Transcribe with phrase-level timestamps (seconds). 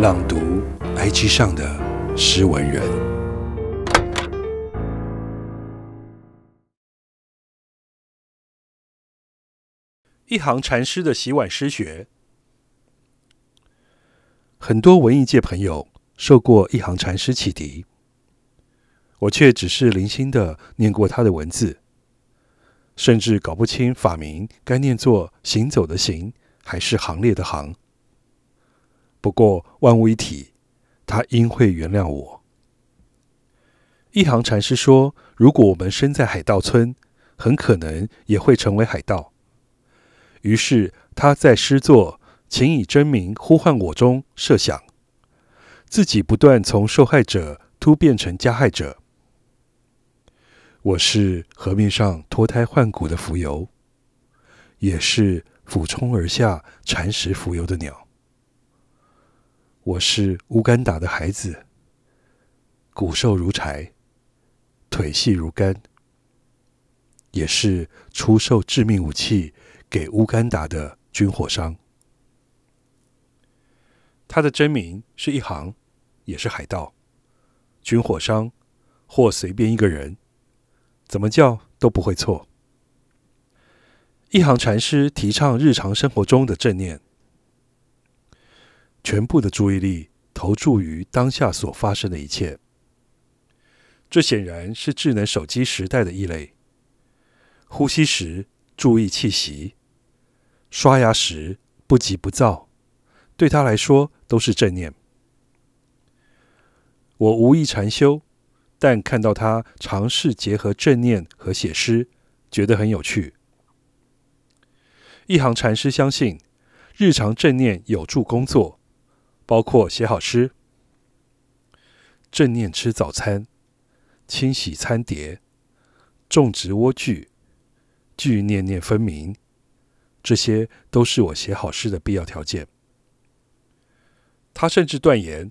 [0.00, 0.62] 朗读
[0.96, 1.78] IG 上的
[2.16, 2.82] 诗文人，
[10.28, 12.06] 一行禅师的洗碗诗学。
[14.56, 15.86] 很多文艺界朋友
[16.16, 17.84] 受过一行禅师启迪，
[19.18, 21.78] 我却只是零星的念过他的文字，
[22.96, 26.32] 甚至搞不清法名该念作“行走”的“行”
[26.64, 27.74] 还是“行列”的“行”。
[29.20, 30.52] 不过万物一体，
[31.06, 32.42] 他应会原谅我。
[34.12, 36.94] 一行禅师说：“如果我们身在海盗村，
[37.36, 39.32] 很可能也会成为海盗。”
[40.42, 44.82] 于是他在诗作“请以真名呼唤我”中设想，
[45.86, 48.98] 自己不断从受害者突变成加害者。
[50.82, 53.68] 我是河面上脱胎换骨的蜉蝣，
[54.78, 58.08] 也是俯冲而下蚕食蜉蝣的鸟。
[59.90, 61.66] 我是乌干达的孩子，
[62.94, 63.92] 骨瘦如柴，
[64.88, 65.82] 腿细如干，
[67.32, 69.52] 也是出售致命武器
[69.88, 71.74] 给乌干达的军火商。
[74.28, 75.74] 他的真名是一行，
[76.24, 76.94] 也是海盗、
[77.82, 78.52] 军火商，
[79.08, 80.16] 或随便一个人，
[81.08, 82.46] 怎么叫都不会错。
[84.30, 87.00] 一行禅师提倡日常生活中的正念。
[89.02, 92.58] 全部的注意力投注于当下所发生的一切，
[94.08, 96.54] 这显然是智能手机时代的异类。
[97.66, 99.74] 呼吸时注意气息，
[100.70, 102.68] 刷牙时不急不躁，
[103.36, 104.92] 对他来说都是正念。
[107.16, 108.22] 我无意禅修，
[108.78, 112.08] 但看到他尝试结合正念和写诗，
[112.50, 113.34] 觉得很有趣。
[115.26, 116.40] 一行禅师相信，
[116.96, 118.79] 日常正念有助工作。
[119.50, 120.52] 包括写好诗、
[122.30, 123.48] 正念吃早餐、
[124.28, 125.40] 清洗餐碟、
[126.28, 127.26] 种植莴苣、
[128.16, 129.34] 句念念分明，
[130.22, 132.68] 这些都是我写好诗的必要条件。
[134.54, 135.50] 他甚至断言，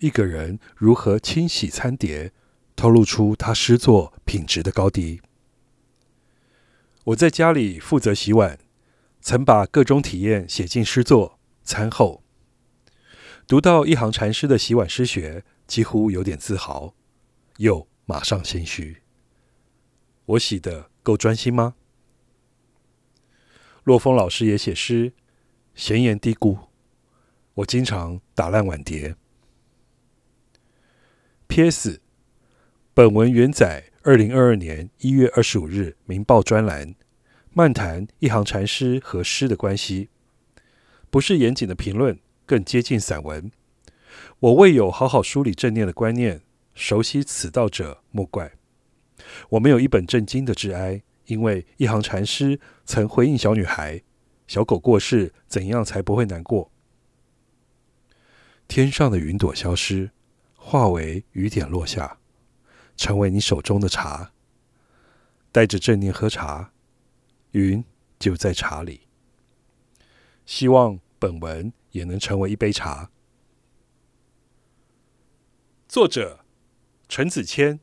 [0.00, 2.34] 一个人如何清洗餐碟，
[2.76, 5.22] 透露出他诗作品质的高低。
[7.04, 8.58] 我在家里负责洗碗，
[9.22, 12.19] 曾把各种体验写进诗作，餐后。
[13.50, 16.94] 读到一行禅师的洗碗诗学，几乎有点自豪，
[17.56, 18.98] 又马上心虚。
[20.24, 21.74] 我洗得够专心吗？
[23.82, 25.14] 洛风老师也写诗，
[25.74, 26.68] 闲言低咕，
[27.54, 29.16] 我经常打烂碗碟。
[31.48, 32.00] P.S.
[32.94, 36.94] 本文原载二零二二年一月二十五日《明报》专栏，
[37.52, 40.08] 漫谈一行禅师和诗的关系，
[41.10, 42.16] 不是严谨的评论。
[42.50, 43.52] 更接近散文。
[44.40, 46.42] 我未有好好梳理正念的观念，
[46.74, 48.54] 熟悉此道者莫怪。
[49.50, 54.02] 我没有一本正经的致哀，因为一行禅师曾回应小女孩
[54.48, 56.72] ：“小狗过世，怎样才不会难过？”
[58.66, 60.10] 天上的云朵消失，
[60.56, 62.18] 化为雨点落下，
[62.96, 64.32] 成为你手中的茶。
[65.52, 66.72] 带着正念喝茶，
[67.52, 67.84] 云
[68.18, 69.02] 就在茶里。
[70.44, 71.72] 希望本文。
[71.92, 73.10] 也能成为一杯茶。
[75.88, 76.44] 作者：
[77.08, 77.80] 陈子谦，